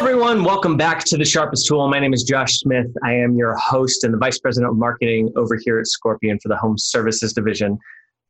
[0.00, 0.42] everyone.
[0.44, 1.86] Welcome back to The Sharpest Tool.
[1.86, 2.86] My name is Josh Smith.
[3.04, 6.48] I am your host and the Vice President of Marketing over here at Scorpion for
[6.48, 7.78] the Home Services Division.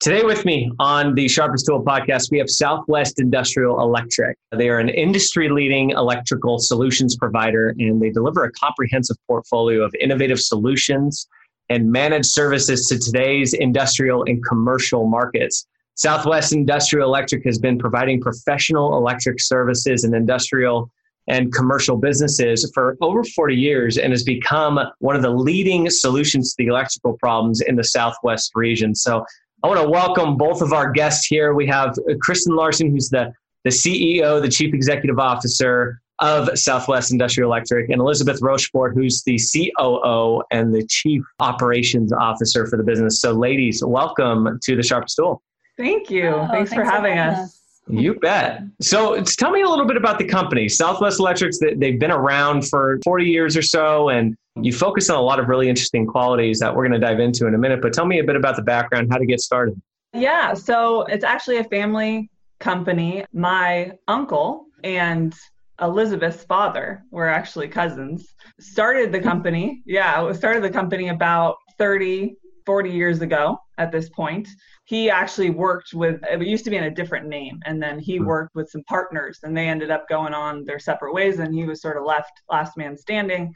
[0.00, 4.36] Today, with me on the Sharpest Tool podcast, we have Southwest Industrial Electric.
[4.50, 9.94] They are an industry leading electrical solutions provider and they deliver a comprehensive portfolio of
[10.00, 11.28] innovative solutions
[11.68, 15.68] and managed services to today's industrial and commercial markets.
[15.94, 20.90] Southwest Industrial Electric has been providing professional electric services and industrial
[21.28, 26.50] and commercial businesses for over 40 years and has become one of the leading solutions
[26.50, 28.94] to the electrical problems in the Southwest region.
[28.94, 29.24] So
[29.62, 31.54] I want to welcome both of our guests here.
[31.54, 31.94] We have
[32.26, 33.32] Kristin Larson, who's the,
[33.64, 39.38] the CEO, the Chief Executive Officer of Southwest Industrial Electric, and Elizabeth Rochefort, who's the
[39.38, 43.20] COO and the Chief Operations Officer for the business.
[43.20, 45.42] So, ladies, welcome to the Sharp Tool.
[45.78, 46.28] Thank you.
[46.28, 47.38] Oh, thanks, thanks, for having us.
[47.38, 47.59] us.
[47.88, 48.62] You bet.
[48.80, 50.68] So tell me a little bit about the company.
[50.68, 55.22] Southwest Electrics, they've been around for 40 years or so, and you focus on a
[55.22, 57.82] lot of really interesting qualities that we're going to dive into in a minute.
[57.82, 59.80] But tell me a bit about the background, how to get started.
[60.12, 63.24] Yeah, so it's actually a family company.
[63.32, 65.34] My uncle and
[65.80, 68.34] Elizabeth's father were actually cousins.
[68.60, 74.48] Started the company, yeah, started the company about 30, 40 years ago at this point
[74.84, 78.16] he actually worked with it used to be in a different name and then he
[78.16, 78.26] hmm.
[78.26, 81.64] worked with some partners and they ended up going on their separate ways and he
[81.64, 83.52] was sort of left last man standing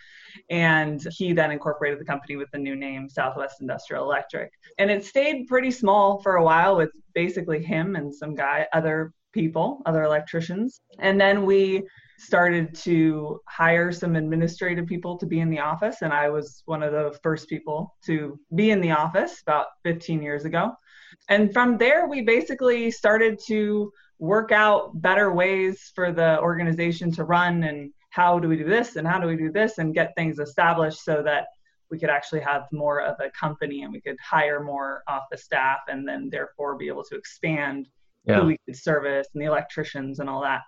[0.51, 5.05] and he then incorporated the company with the new name southwest industrial electric and it
[5.05, 10.05] stayed pretty small for a while with basically him and some guy other people other
[10.05, 11.83] electricians and then we
[12.19, 16.83] started to hire some administrative people to be in the office and i was one
[16.83, 20.73] of the first people to be in the office about 15 years ago
[21.29, 27.25] and from there, we basically started to work out better ways for the organization to
[27.25, 30.15] run and how do we do this and how do we do this and get
[30.17, 31.47] things established so that
[31.91, 35.79] we could actually have more of a company and we could hire more office staff
[35.89, 37.89] and then therefore be able to expand
[38.25, 38.41] yeah.
[38.41, 40.63] who we could service and the electricians and all that.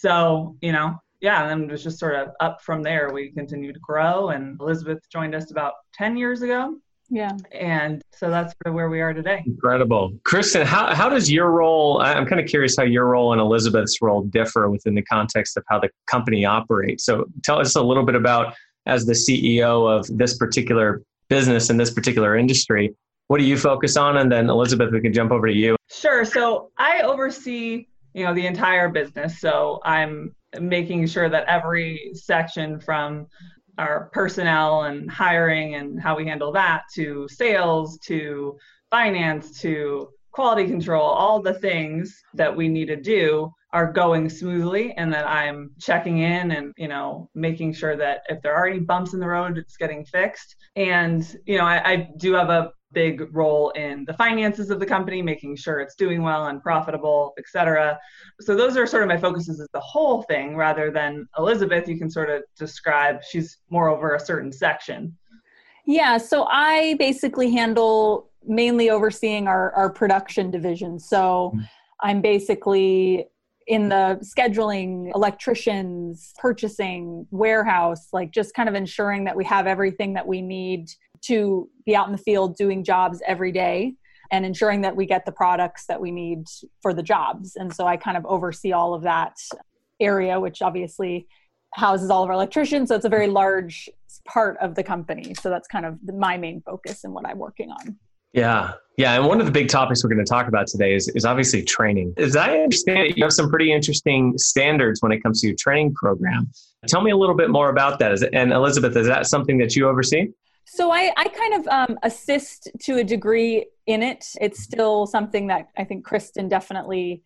[0.00, 3.10] So, you know, yeah, and then it was just sort of up from there.
[3.12, 6.76] We continued to grow and Elizabeth joined us about 10 years ago.
[7.08, 7.32] Yeah.
[7.52, 9.42] And so that's sort of where we are today.
[9.46, 10.12] Incredible.
[10.24, 14.02] Kristin, how, how does your role, I'm kind of curious how your role and Elizabeth's
[14.02, 17.04] role differ within the context of how the company operates.
[17.04, 18.54] So tell us a little bit about,
[18.86, 22.94] as the CEO of this particular business in this particular industry,
[23.28, 24.18] what do you focus on?
[24.18, 25.76] And then Elizabeth, we can jump over to you.
[25.90, 26.24] Sure.
[26.24, 27.86] So I oversee,
[28.16, 29.40] you know, the entire business.
[29.40, 33.26] So I'm making sure that every section from
[33.76, 38.56] our personnel and hiring and how we handle that to sales to
[38.90, 44.92] finance to quality control all the things that we need to do are going smoothly
[44.92, 48.78] and that i'm checking in and you know making sure that if there are any
[48.78, 52.70] bumps in the road it's getting fixed and you know i, I do have a
[52.92, 57.34] big role in the finances of the company, making sure it's doing well and profitable,
[57.36, 57.98] et cetera.
[58.40, 61.98] So those are sort of my focuses as the whole thing rather than Elizabeth, you
[61.98, 65.16] can sort of describe, she's more over a certain section.
[65.84, 70.98] Yeah, so I basically handle mainly overseeing our, our production division.
[70.98, 71.64] So mm-hmm.
[72.00, 73.26] I'm basically
[73.66, 80.14] in the scheduling, electricians, purchasing, warehouse, like just kind of ensuring that we have everything
[80.14, 80.88] that we need
[81.26, 83.94] to be out in the field doing jobs every day
[84.30, 86.44] and ensuring that we get the products that we need
[86.82, 87.56] for the jobs.
[87.56, 89.36] And so I kind of oversee all of that
[90.00, 91.26] area, which obviously
[91.74, 92.88] houses all of our electricians.
[92.88, 93.88] So it's a very large
[94.26, 95.34] part of the company.
[95.40, 97.98] So that's kind of my main focus and what I'm working on.
[98.32, 98.72] Yeah.
[98.98, 99.14] Yeah.
[99.14, 101.62] And one of the big topics we're going to talk about today is, is obviously
[101.62, 102.12] training.
[102.18, 105.56] As I understand it, you have some pretty interesting standards when it comes to your
[105.56, 106.50] training program.
[106.86, 108.28] Tell me a little bit more about that.
[108.34, 110.28] And Elizabeth, is that something that you oversee?
[110.66, 114.26] So I, I kind of um, assist to a degree in it.
[114.40, 117.22] It's still something that I think Kristin definitely,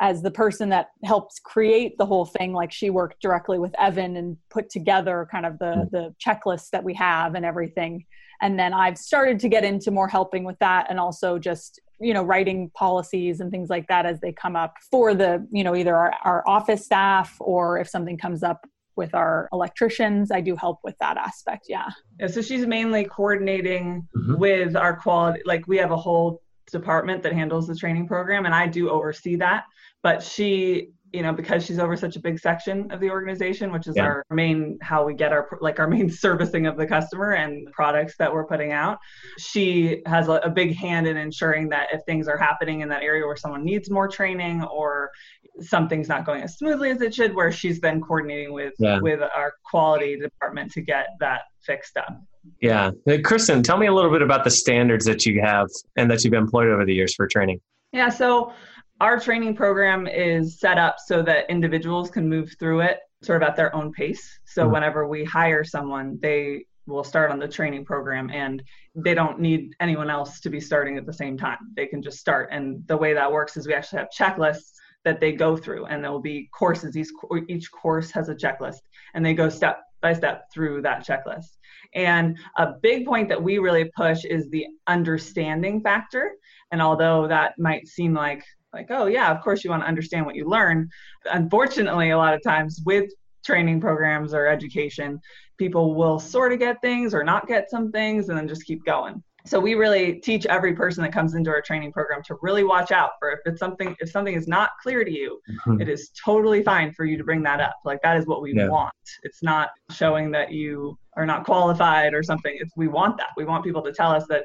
[0.00, 4.16] as the person that helps create the whole thing, like she worked directly with Evan
[4.16, 5.82] and put together kind of the hmm.
[5.90, 8.06] the checklist that we have and everything.
[8.40, 12.14] And then I've started to get into more helping with that and also just you
[12.14, 15.74] know writing policies and things like that as they come up for the you know
[15.74, 18.64] either our, our office staff or if something comes up
[18.98, 20.30] with our electricians.
[20.30, 21.66] I do help with that aspect.
[21.68, 21.88] Yeah.
[22.20, 22.26] Yeah.
[22.26, 24.36] So she's mainly coordinating mm-hmm.
[24.36, 25.40] with our quality.
[25.46, 29.36] Like we have a whole department that handles the training program, and I do oversee
[29.36, 29.64] that.
[30.02, 33.86] But she you know because she's over such a big section of the organization which
[33.86, 34.04] is yeah.
[34.04, 38.14] our main how we get our like our main servicing of the customer and products
[38.18, 38.98] that we're putting out
[39.38, 43.02] she has a, a, big hand in ensuring that if things are happening in that
[43.02, 45.10] area where someone needs more training or
[45.60, 48.98] something's not going as smoothly as it should where she's then coordinating with yeah.
[49.00, 52.20] with our quality department to get that fixed up
[52.60, 56.24] yeah kristin tell me a little bit about the standards that you have and that
[56.24, 57.60] you've employed over the years for training
[57.92, 58.52] yeah so
[59.00, 63.48] our training program is set up so that individuals can move through it sort of
[63.48, 64.38] at their own pace.
[64.44, 64.72] So mm-hmm.
[64.72, 68.62] whenever we hire someone, they will start on the training program and
[68.94, 71.58] they don't need anyone else to be starting at the same time.
[71.76, 72.48] They can just start.
[72.50, 74.72] And the way that works is we actually have checklists
[75.04, 76.96] that they go through and there will be courses.
[76.96, 77.08] Each,
[77.48, 78.80] each course has a checklist
[79.14, 81.56] and they go step by step through that checklist.
[81.94, 86.32] And a big point that we really push is the understanding factor.
[86.72, 88.42] And although that might seem like
[88.72, 90.88] like oh yeah of course you want to understand what you learn
[91.32, 93.10] unfortunately a lot of times with
[93.44, 95.18] training programs or education
[95.58, 98.84] people will sort of get things or not get some things and then just keep
[98.84, 102.64] going so we really teach every person that comes into our training program to really
[102.64, 105.80] watch out for if it's something if something is not clear to you mm-hmm.
[105.80, 108.54] it is totally fine for you to bring that up like that is what we
[108.54, 108.68] yeah.
[108.68, 108.92] want
[109.22, 113.44] it's not showing that you are not qualified or something it's we want that we
[113.44, 114.44] want people to tell us that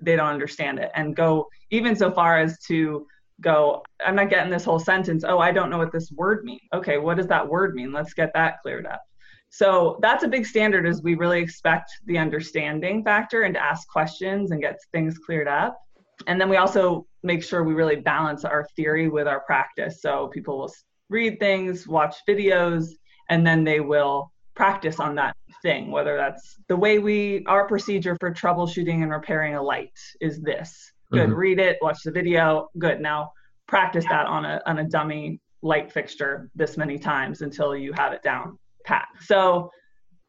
[0.00, 3.06] they don't understand it and go even so far as to
[3.42, 5.24] go, I'm not getting this whole sentence.
[5.26, 6.62] Oh, I don't know what this word means.
[6.72, 7.92] Okay, what does that word mean?
[7.92, 9.02] Let's get that cleared up.
[9.54, 13.86] So that's a big standard is we really expect the understanding factor and to ask
[13.86, 15.78] questions and get things cleared up.
[16.26, 20.00] And then we also make sure we really balance our theory with our practice.
[20.00, 20.72] So people will
[21.10, 22.86] read things, watch videos,
[23.28, 28.16] and then they will practice on that thing, whether that's the way we, our procedure
[28.20, 31.28] for troubleshooting and repairing a light is this Good.
[31.28, 31.38] Mm-hmm.
[31.38, 32.68] Read it, watch the video.
[32.78, 33.00] Good.
[33.00, 33.32] Now
[33.68, 38.12] practice that on a on a dummy light fixture this many times until you have
[38.12, 39.06] it down pat.
[39.20, 39.70] So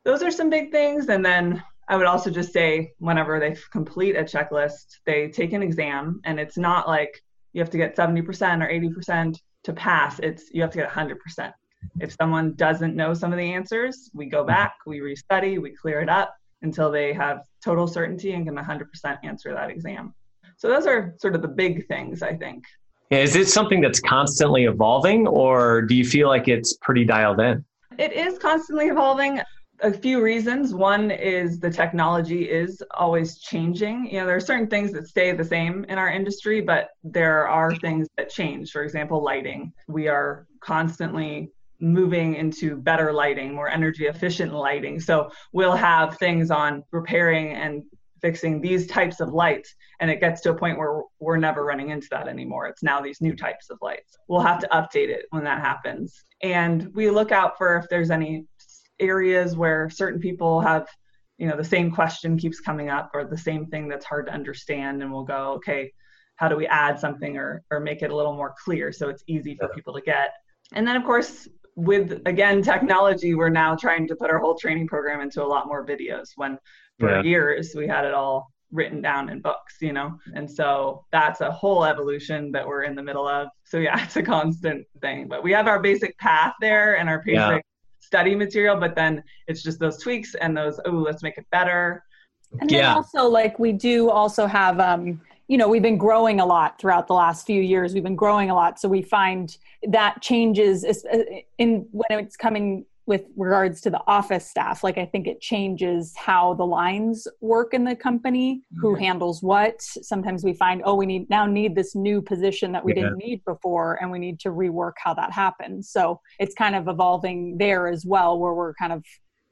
[0.05, 1.09] those are some big things.
[1.09, 5.61] And then I would also just say whenever they complete a checklist, they take an
[5.61, 7.21] exam and it's not like
[7.53, 8.23] you have to get 70%
[8.63, 10.19] or 80% to pass.
[10.19, 11.53] It's you have to get 100%.
[11.99, 16.01] If someone doesn't know some of the answers, we go back, we restudy, we clear
[16.01, 20.13] it up until they have total certainty and can 100% answer that exam.
[20.57, 22.63] So those are sort of the big things, I think.
[23.09, 27.63] Is it something that's constantly evolving, or do you feel like it's pretty dialed in?
[27.97, 29.41] It is constantly evolving.
[29.81, 30.73] A few reasons.
[30.73, 34.05] One is the technology is always changing.
[34.05, 37.47] You know, there are certain things that stay the same in our industry, but there
[37.47, 38.71] are things that change.
[38.71, 39.73] For example, lighting.
[39.87, 41.51] We are constantly
[41.81, 45.01] moving into better lighting, more energy efficient lighting.
[45.01, 47.83] So we'll have things on repairing and
[48.23, 51.89] fixing these types of lights and it gets to a point where we're never running
[51.89, 52.65] into that anymore.
[52.65, 54.17] It's now these new types of lights.
[54.27, 56.23] We'll have to update it when that happens.
[56.41, 58.45] And we look out for if there's any
[58.99, 60.87] areas where certain people have
[61.37, 64.33] you know the same question keeps coming up or the same thing that's hard to
[64.33, 65.91] understand and we'll go okay
[66.35, 69.23] how do we add something or or make it a little more clear so it's
[69.27, 70.33] easy for people to get?
[70.73, 74.87] And then of course with again technology we're now trying to put our whole training
[74.87, 76.57] program into a lot more videos when
[76.99, 77.23] for yeah.
[77.23, 81.51] years we had it all written down in books you know and so that's a
[81.51, 85.43] whole evolution that we're in the middle of so yeah it's a constant thing but
[85.43, 87.59] we have our basic path there and our basic yeah.
[87.99, 92.03] study material but then it's just those tweaks and those oh let's make it better
[92.59, 92.93] and then yeah.
[92.93, 97.07] also like we do also have um you know we've been growing a lot throughout
[97.07, 97.93] the last few years.
[97.93, 98.79] We've been growing a lot.
[98.79, 99.55] So we find
[99.89, 101.17] that changes uh,
[101.57, 106.13] in when it's coming with regards to the office staff like i think it changes
[106.15, 109.81] how the lines work in the company who handles what.
[109.81, 113.03] Sometimes we find oh we need now need this new position that we yeah.
[113.03, 115.89] didn't need before and we need to rework how that happens.
[115.89, 119.03] So it's kind of evolving there as well where we're kind of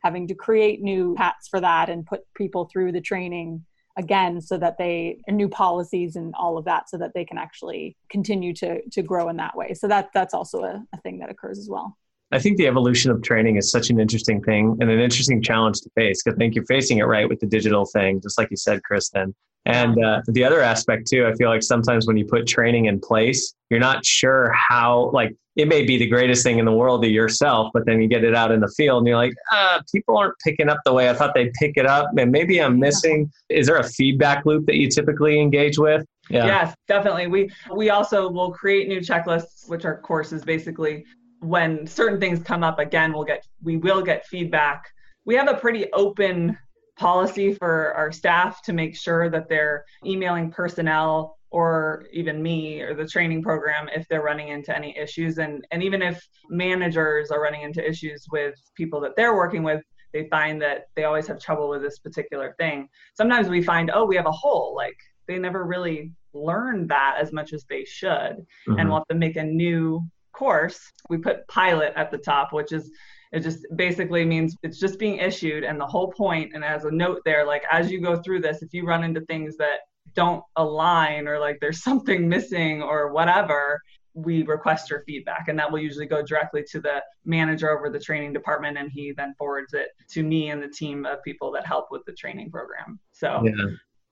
[0.03, 3.63] having to create new hats for that and put people through the training
[3.97, 7.95] again so that they new policies and all of that so that they can actually
[8.09, 9.73] continue to to grow in that way.
[9.73, 11.97] So that that's also a, a thing that occurs as well.
[12.33, 15.81] I think the evolution of training is such an interesting thing and an interesting challenge
[15.81, 18.49] to face because I think you're facing it right with the digital thing, just like
[18.49, 19.33] you said, Kristin.
[19.65, 22.99] And uh, the other aspect too, I feel like sometimes when you put training in
[22.99, 27.03] place, you're not sure how, like, it may be the greatest thing in the world
[27.03, 29.81] to yourself, but then you get it out in the field and you're like, ah,
[29.91, 32.09] people aren't picking up the way I thought they'd pick it up.
[32.17, 33.29] And maybe I'm missing.
[33.49, 36.05] Is there a feedback loop that you typically engage with?
[36.29, 36.45] Yeah.
[36.45, 37.27] Yes, definitely.
[37.27, 41.05] We we also will create new checklists, which are courses basically
[41.41, 44.85] when certain things come up again we'll get we will get feedback
[45.25, 46.57] we have a pretty open
[46.97, 52.95] policy for our staff to make sure that they're emailing personnel or even me or
[52.95, 55.37] the training program if they're running into any issues.
[55.37, 59.83] And and even if managers are running into issues with people that they're working with
[60.13, 62.89] they find that they always have trouble with this particular thing.
[63.15, 64.73] Sometimes we find oh we have a hole.
[64.75, 68.79] Like they never really learned that as much as they should mm-hmm.
[68.79, 70.01] and we'll have to make a new
[70.33, 70.79] course.
[71.09, 72.89] We put pilot at the top which is
[73.33, 75.65] it just basically means it's just being issued.
[75.65, 78.61] And the whole point and as a note there like as you go through this
[78.61, 79.79] if you run into things that
[80.13, 83.79] don't align or like there's something missing or whatever,
[84.13, 85.47] we request your feedback.
[85.47, 89.13] And that will usually go directly to the manager over the training department and he
[89.15, 92.51] then forwards it to me and the team of people that help with the training
[92.51, 92.99] program.
[93.11, 93.53] So yeah.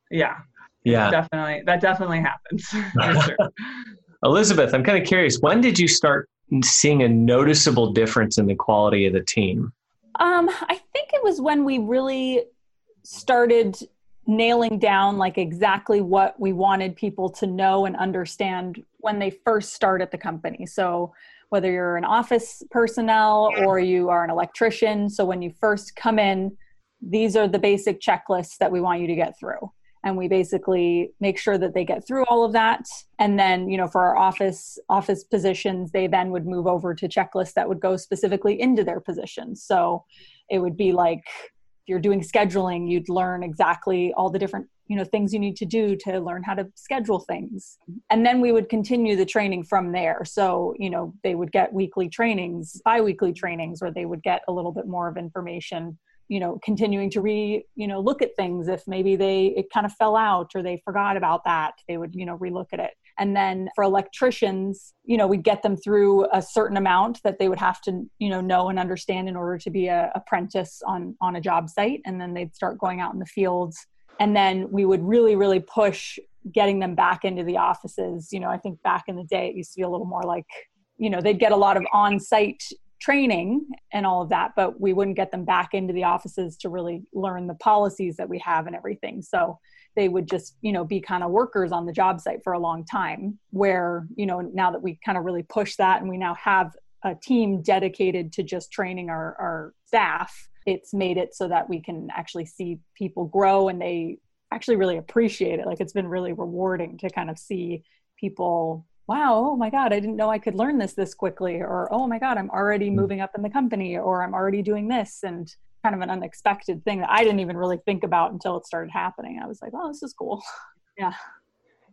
[0.10, 0.36] yeah,
[0.84, 1.12] yeah.
[1.12, 2.64] definitely that definitely happens
[3.26, 3.38] sure.
[4.24, 6.30] elizabeth i'm kind of curious when did you start
[6.64, 9.72] seeing a noticeable difference in the quality of the team?
[10.20, 12.44] Um, i think it was when we really
[13.04, 13.78] started
[14.30, 19.74] nailing down like exactly what we wanted people to know and understand when they first
[19.74, 20.68] start at the company.
[20.68, 21.12] So
[21.50, 26.20] whether you're an office personnel or you are an electrician, so when you first come
[26.20, 26.56] in,
[27.02, 29.72] these are the basic checklists that we want you to get through.
[30.04, 32.88] And we basically make sure that they get through all of that.
[33.18, 37.10] And then, you know, for our office office positions, they then would move over to
[37.10, 39.64] checklists that would go specifically into their positions.
[39.64, 40.06] So
[40.52, 41.24] it would be like
[41.90, 45.66] you're doing scheduling you'd learn exactly all the different you know things you need to
[45.66, 47.78] do to learn how to schedule things.
[48.10, 50.26] And then we would continue the training from there.
[50.26, 54.52] So you know they would get weekly trainings bi-weekly trainings where they would get a
[54.52, 58.68] little bit more of information you know continuing to re you know look at things.
[58.68, 62.16] If maybe they it kind of fell out or they forgot about that they would
[62.16, 66.26] you know relook at it and then for electricians you know we'd get them through
[66.32, 69.58] a certain amount that they would have to you know know and understand in order
[69.58, 72.02] to be a apprentice on on a job site.
[72.06, 73.86] And then they'd start going out in the fields.
[74.20, 76.18] And then we would really really push
[76.54, 78.30] getting them back into the offices.
[78.32, 80.24] You know i think back in the day it used to be a little more
[80.24, 80.48] like
[80.98, 82.64] you know they'd get a lot of on-site
[83.00, 86.70] training and all of that, but we wouldn't get them back into the offices to
[86.70, 89.22] really learn the policies that we have and everything.
[89.22, 89.58] So
[89.96, 92.60] they would just, you know, be kind of workers on the job site for a
[92.60, 93.38] long time.
[93.52, 96.76] Where, you know, now that we kind of really push that and we now have
[97.04, 101.82] a team dedicated to just training our, our staff, it's made it so that we
[101.82, 104.18] can actually see people grow and they
[104.52, 105.66] actually really appreciate it.
[105.66, 107.84] Like it's been really rewarding to kind of see
[108.18, 111.92] people wow, oh my God, I didn't know I could learn this this quickly, or
[111.92, 112.96] oh my God, I'm already hmm.
[112.96, 116.84] moving up in the company, or I'm already doing this, and kind of an unexpected
[116.84, 119.40] thing that I didn't even really think about until it started happening.
[119.42, 120.42] I was like, oh, this is cool.
[120.98, 121.14] yeah.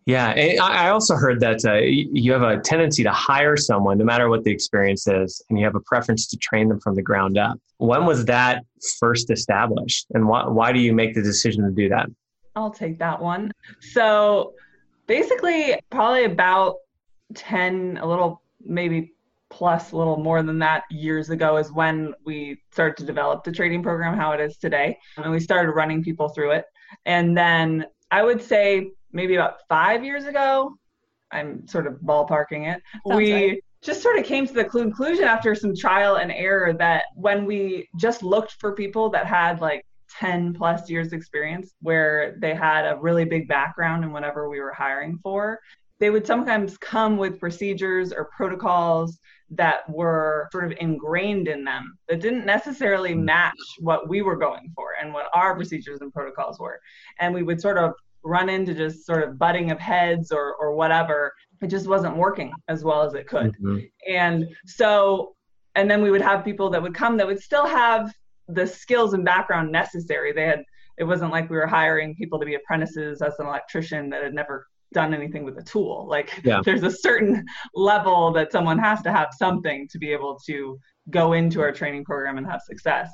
[0.07, 4.29] Yeah, I also heard that uh, you have a tendency to hire someone, no matter
[4.29, 7.37] what the experience is, and you have a preference to train them from the ground
[7.37, 7.59] up.
[7.79, 8.65] When was that
[9.01, 12.07] first established, and why, why do you make the decision to do that?
[12.55, 13.51] I'll take that one.
[13.81, 14.55] So,
[15.09, 16.77] basically, probably about
[17.35, 19.13] 10, a little maybe
[19.51, 23.53] plus a little more than that years ago is when we started to develop the
[23.53, 26.65] trading program how it is today and we started running people through it
[27.05, 30.75] and then i would say maybe about five years ago
[31.31, 33.65] i'm sort of ballparking it Sounds we right.
[33.83, 37.89] just sort of came to the conclusion after some trial and error that when we
[37.97, 39.87] just looked for people that had like
[40.19, 44.73] 10 plus years experience where they had a really big background in whatever we were
[44.73, 45.59] hiring for
[45.99, 49.19] they would sometimes come with procedures or protocols
[49.51, 53.25] that were sort of ingrained in them that didn't necessarily hmm.
[53.25, 56.81] match what we were going for and what our procedures and protocols were.
[57.21, 57.93] And we would sort of
[58.25, 61.33] run into just sort of butting of heads or, or whatever.
[61.63, 63.55] It just wasn't working as well as it could.
[63.63, 63.79] Mm-hmm.
[64.09, 65.37] And so,
[65.77, 68.13] and then we would have people that would come that would still have
[68.49, 70.33] the skills and background necessary.
[70.33, 70.65] They had,
[70.99, 74.35] it wasn't like we were hiring people to be apprentices as an electrician that had
[74.35, 76.07] never done anything with a tool.
[76.09, 76.63] Like yeah.
[76.65, 80.79] there's a certain level that someone has to have something to be able to
[81.11, 83.11] go into our training program and have success.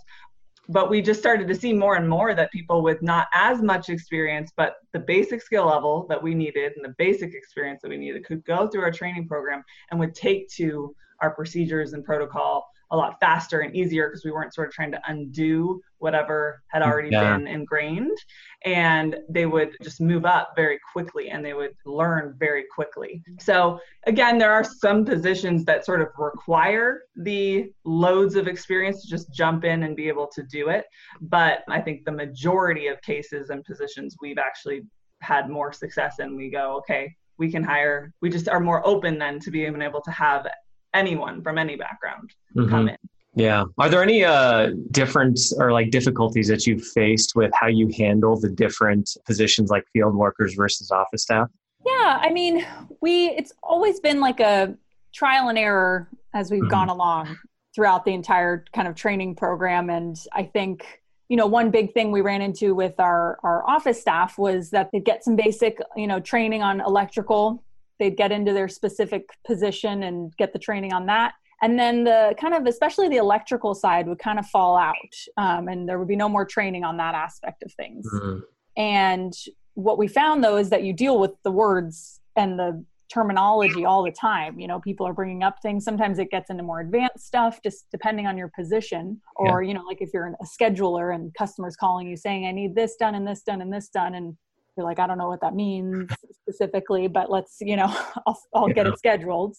[0.68, 3.88] But we just started to see more and more that people with not as much
[3.88, 7.96] experience, but the basic skill level that we needed and the basic experience that we
[7.96, 12.64] needed could go through our training program and would take to our procedures and protocol
[12.92, 16.82] a lot faster and easier because we weren't sort of trying to undo whatever had
[16.82, 17.36] already yeah.
[17.36, 18.16] been ingrained.
[18.64, 23.22] And they would just move up very quickly and they would learn very quickly.
[23.40, 29.08] So again there are some positions that sort of require the loads of experience to
[29.08, 30.84] just jump in and be able to do it.
[31.20, 34.82] But i think the majority of cases and positions we've actually
[35.20, 36.36] had more success in.
[36.36, 40.02] We go okay we can hire we just are more open then to being able
[40.02, 40.46] to have
[40.94, 42.70] anyone from any background mm-hmm.
[42.70, 42.96] come in.
[43.34, 43.64] Yeah.
[43.78, 48.38] Are there any uh, difference or like difficulties that you've faced with how you handle
[48.38, 51.48] the different positions like field workers versus office staff?
[51.84, 52.64] Yeah, I mean,
[53.00, 54.76] we it's always been like a
[55.14, 56.70] trial and error as we've mm-hmm.
[56.70, 57.38] gone along
[57.74, 62.12] throughout the entire kind of training program and I think you know one big thing
[62.12, 66.06] we ran into with our our office staff was that they'd get some basic you
[66.06, 67.64] know training on electrical
[67.98, 71.34] they'd get into their specific position and get the training on that.
[71.62, 74.94] And then the kind of especially the electrical side would kind of fall out
[75.36, 78.06] um, and there would be no more training on that aspect of things.
[78.12, 78.38] Mm-hmm.
[78.76, 79.32] and
[79.74, 84.02] what we found though is that you deal with the words and the terminology all
[84.02, 84.58] the time.
[84.58, 85.84] You know people are bringing up things.
[85.84, 89.20] Sometimes it gets into more advanced stuff just depending on your position.
[89.36, 89.68] Or yeah.
[89.68, 92.96] you know like if you're a scheduler and customers calling you saying i need this
[92.96, 94.36] done and this done and this done and
[94.76, 96.10] you're like i don't know what that means
[96.42, 97.86] specifically but let's you know
[98.26, 98.74] i'll, I'll yeah.
[98.74, 99.56] get it scheduled.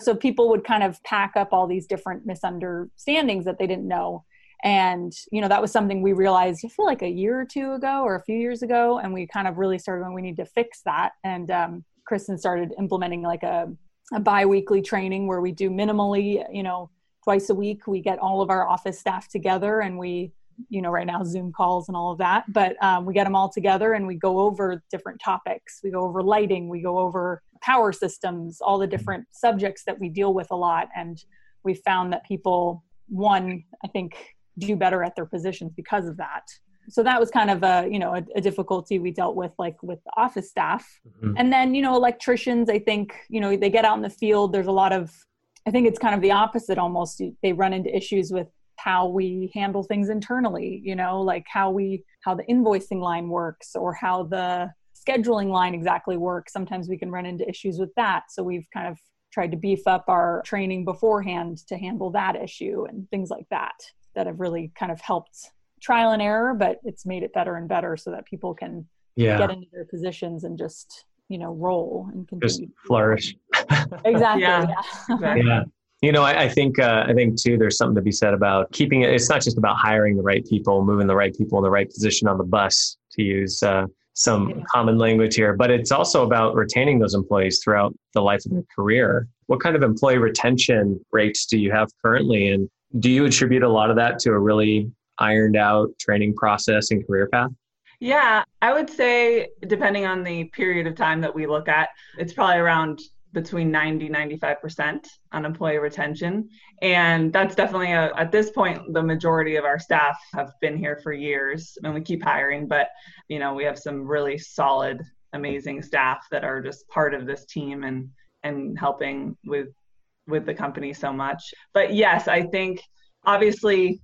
[0.00, 4.24] So people would kind of pack up all these different misunderstandings that they didn't know.
[4.64, 7.72] And you know that was something we realized i feel like a year or two
[7.72, 8.98] ago or a few years ago.
[8.98, 11.12] And we kind of really started when we need to fix that.
[11.24, 13.68] And um, kristin started implementing like a,
[14.14, 16.90] a bi-weekly training where we do minimally you know
[17.22, 17.86] twice a week.
[17.86, 20.32] We get all of our office staff together and we
[20.68, 23.36] you know right now zoom calls and all of that but um, we get them
[23.36, 25.80] all together and we go over different topics.
[25.82, 30.08] We go over lighting we go over power systems all the different subjects that we
[30.08, 31.22] deal with a lot and
[31.64, 36.42] we found that people one i think do better at their positions because of that.
[36.88, 39.82] So that was kind of a you know a, a difficulty we dealt with like
[39.82, 40.86] with the office staff.
[41.08, 41.34] Mm-hmm.
[41.36, 44.52] and then you know electricians i think you know they get out in the field.
[44.52, 45.12] There's a lot of
[45.66, 47.20] i think it's kind of the opposite almost.
[47.42, 52.04] They run into issues with how we handle things internally you know like how we
[52.24, 57.10] how the invoicing line works or how the scheduling line exactly works sometimes we can
[57.10, 58.98] run into issues with that so we've kind of
[59.32, 63.74] tried to beef up our training beforehand to handle that issue and things like that
[64.14, 67.68] that have really kind of helped trial and error, but it's made it better and
[67.68, 69.38] better so that people can yeah.
[69.38, 72.66] get into their positions and just you know roll and continue.
[72.68, 73.36] Just flourish.
[74.04, 74.42] exactly.
[74.42, 74.66] yeah.
[75.20, 75.34] yeah.
[75.34, 75.62] yeah.
[76.02, 77.56] You know, I, I think uh, I think too.
[77.56, 79.10] There's something to be said about keeping it.
[79.10, 81.88] It's not just about hiring the right people, moving the right people in the right
[81.88, 84.56] position on the bus, to use uh, some yeah.
[84.70, 85.54] common language here.
[85.54, 89.26] But it's also about retaining those employees throughout the life of their career.
[89.46, 92.68] What kind of employee retention rates do you have currently, and
[93.00, 97.06] do you attribute a lot of that to a really ironed out training process and
[97.06, 97.50] career path?
[98.00, 102.34] Yeah, I would say depending on the period of time that we look at, it's
[102.34, 103.00] probably around
[103.40, 106.48] between 90 95% on employee retention
[106.80, 110.98] and that's definitely a, at this point the majority of our staff have been here
[111.02, 112.88] for years and we keep hiring but
[113.28, 115.02] you know we have some really solid
[115.34, 118.08] amazing staff that are just part of this team and
[118.42, 119.68] and helping with
[120.26, 121.54] with the company so much.
[121.72, 122.80] But yes, I think
[123.24, 124.00] obviously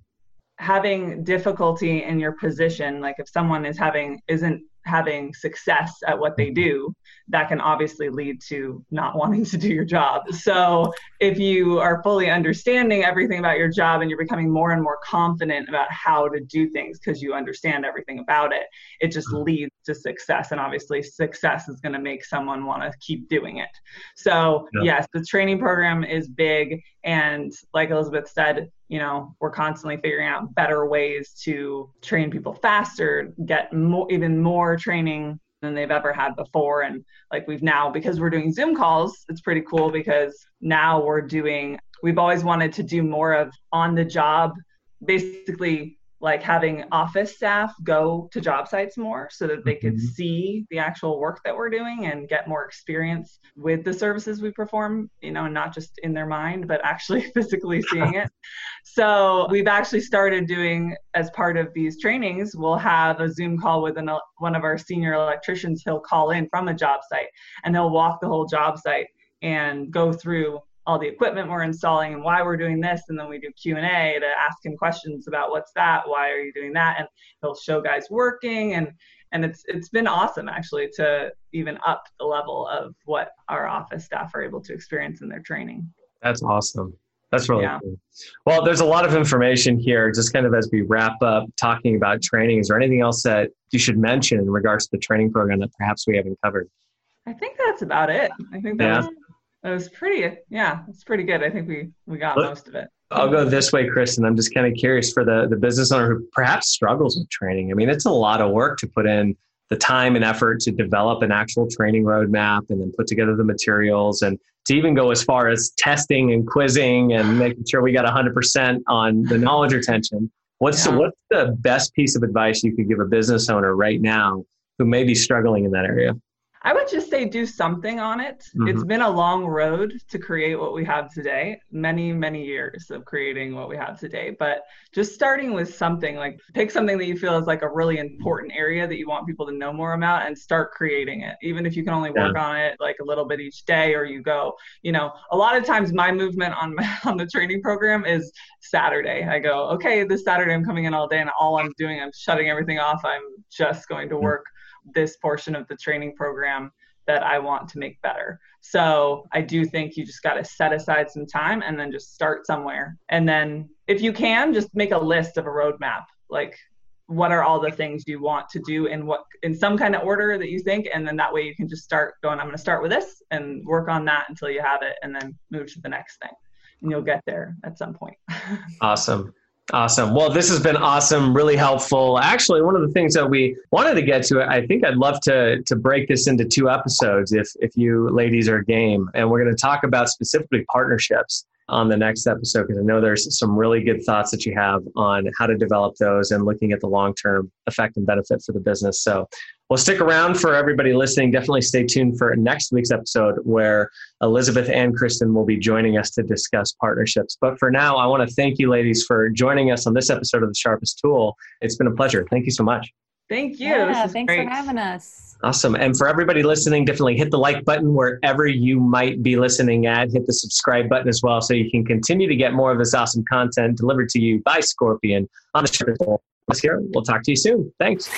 [0.58, 6.36] having difficulty in your position, like if someone is having isn't having success at what
[6.36, 6.94] they do,
[7.28, 10.22] that can obviously lead to not wanting to do your job.
[10.32, 14.82] So, if you are fully understanding everything about your job and you're becoming more and
[14.82, 18.64] more confident about how to do things because you understand everything about it,
[19.00, 19.44] it just mm-hmm.
[19.44, 20.50] leads to success.
[20.50, 23.70] And obviously, success is going to make someone want to keep doing it.
[24.16, 24.82] So, yeah.
[24.82, 26.82] yes, the training program is big.
[27.04, 32.52] And like Elizabeth said, you know we're constantly figuring out better ways to train people
[32.52, 36.82] faster get more even more training than they've ever had before.
[36.82, 37.02] And
[37.32, 41.78] like we've now because we're doing zoom calls it's pretty cool because now we're doing
[42.02, 44.52] we've always wanted to do more of on the job
[45.02, 50.06] basically like having office staff go to job sites more so that they could mm-hmm.
[50.06, 54.52] see the actual work that we're doing and get more experience with the services we
[54.52, 58.30] perform you know and not just in their mind but actually physically seeing it
[58.84, 63.82] so we've actually started doing as part of these trainings we'll have a zoom call
[63.82, 64.08] with an,
[64.38, 67.28] one of our senior electricians he'll call in from a job site
[67.64, 69.08] and they'll walk the whole job site
[69.42, 73.28] and go through all the equipment we're installing and why we're doing this and then
[73.28, 76.96] we do q&a to ask him questions about what's that why are you doing that
[76.98, 77.08] and
[77.40, 78.88] he'll show guys working and
[79.32, 84.04] and it's it's been awesome actually to even up the level of what our office
[84.04, 85.86] staff are able to experience in their training
[86.22, 86.92] that's awesome
[87.32, 87.78] that's really yeah.
[87.82, 87.98] cool.
[88.44, 90.12] Well, there's a lot of information here.
[90.12, 93.48] Just kind of as we wrap up talking about training, is there anything else that
[93.70, 96.68] you should mention in regards to the training program that perhaps we haven't covered?
[97.26, 98.30] I think that's about it.
[98.52, 98.96] I think that yeah.
[98.98, 99.08] was
[99.64, 101.42] it was pretty, yeah, it's pretty good.
[101.42, 102.88] I think we we got Look, most of it.
[103.10, 104.26] I'll go this way, Kristin.
[104.26, 107.70] I'm just kind of curious for the the business owner who perhaps struggles with training.
[107.70, 109.36] I mean, it's a lot of work to put in
[109.70, 113.44] the time and effort to develop an actual training roadmap and then put together the
[113.44, 117.92] materials and to even go as far as testing and quizzing and making sure we
[117.92, 120.30] got 100% on the knowledge retention.
[120.58, 120.96] What's yeah.
[120.96, 124.44] what's the best piece of advice you could give a business owner right now
[124.78, 126.14] who may be struggling in that area?
[126.64, 128.44] I would just say do something on it.
[128.56, 128.68] Mm-hmm.
[128.68, 133.04] It's been a long road to create what we have today, many, many years of
[133.04, 134.36] creating what we have today.
[134.38, 134.62] But
[134.94, 138.52] just starting with something like pick something that you feel is like a really important
[138.54, 141.34] area that you want people to know more about and start creating it.
[141.42, 142.44] Even if you can only work yeah.
[142.44, 145.56] on it like a little bit each day or you go, you know, a lot
[145.56, 149.24] of times my movement on my, on the training program is Saturday.
[149.24, 152.12] I go, okay, this Saturday I'm coming in all day and all I'm doing, I'm
[152.16, 153.04] shutting everything off.
[153.04, 154.24] I'm just going to mm-hmm.
[154.94, 156.72] This portion of the training program
[157.06, 158.38] that I want to make better.
[158.60, 162.14] So I do think you just got to set aside some time and then just
[162.14, 162.96] start somewhere.
[163.08, 166.04] And then if you can, just make a list of a roadmap.
[166.30, 166.56] Like
[167.06, 170.02] what are all the things you want to do in what in some kind of
[170.02, 172.56] order that you think and then that way you can just start going i'm going
[172.56, 175.70] to start with this and work on that until you have it and then move
[175.70, 176.30] to the next thing
[176.80, 178.16] and you'll get there at some point
[178.80, 179.34] awesome
[179.72, 180.14] Awesome.
[180.14, 182.18] Well, this has been awesome, really helpful.
[182.18, 185.18] Actually, one of the things that we wanted to get to, I think I'd love
[185.20, 189.42] to to break this into two episodes if if you ladies are game, and we're
[189.42, 193.56] going to talk about specifically partnerships on the next episode because I know there's some
[193.56, 196.86] really good thoughts that you have on how to develop those and looking at the
[196.86, 199.02] long term effect and benefit for the business.
[199.02, 199.26] So
[199.70, 201.30] we'll stick around for everybody listening.
[201.30, 206.10] Definitely stay tuned for next week's episode where Elizabeth and Kristin will be joining us
[206.10, 207.38] to discuss partnerships.
[207.40, 210.42] But for now, I want to thank you, ladies, for joining us on this episode
[210.42, 211.34] of The Sharpest Tool.
[211.62, 212.26] It's been a pleasure.
[212.30, 212.92] Thank you so much.
[213.32, 213.68] Thank you.
[213.68, 214.44] Yeah, thanks great.
[214.44, 215.36] for having us.
[215.42, 215.74] Awesome.
[215.74, 220.12] And for everybody listening, definitely hit the like button wherever you might be listening at.
[220.12, 222.92] Hit the subscribe button as well so you can continue to get more of this
[222.94, 226.22] awesome content delivered to you by Scorpion on the Sharpest Tool.
[226.60, 227.72] Here, we'll talk to you soon.
[227.78, 228.10] Thanks.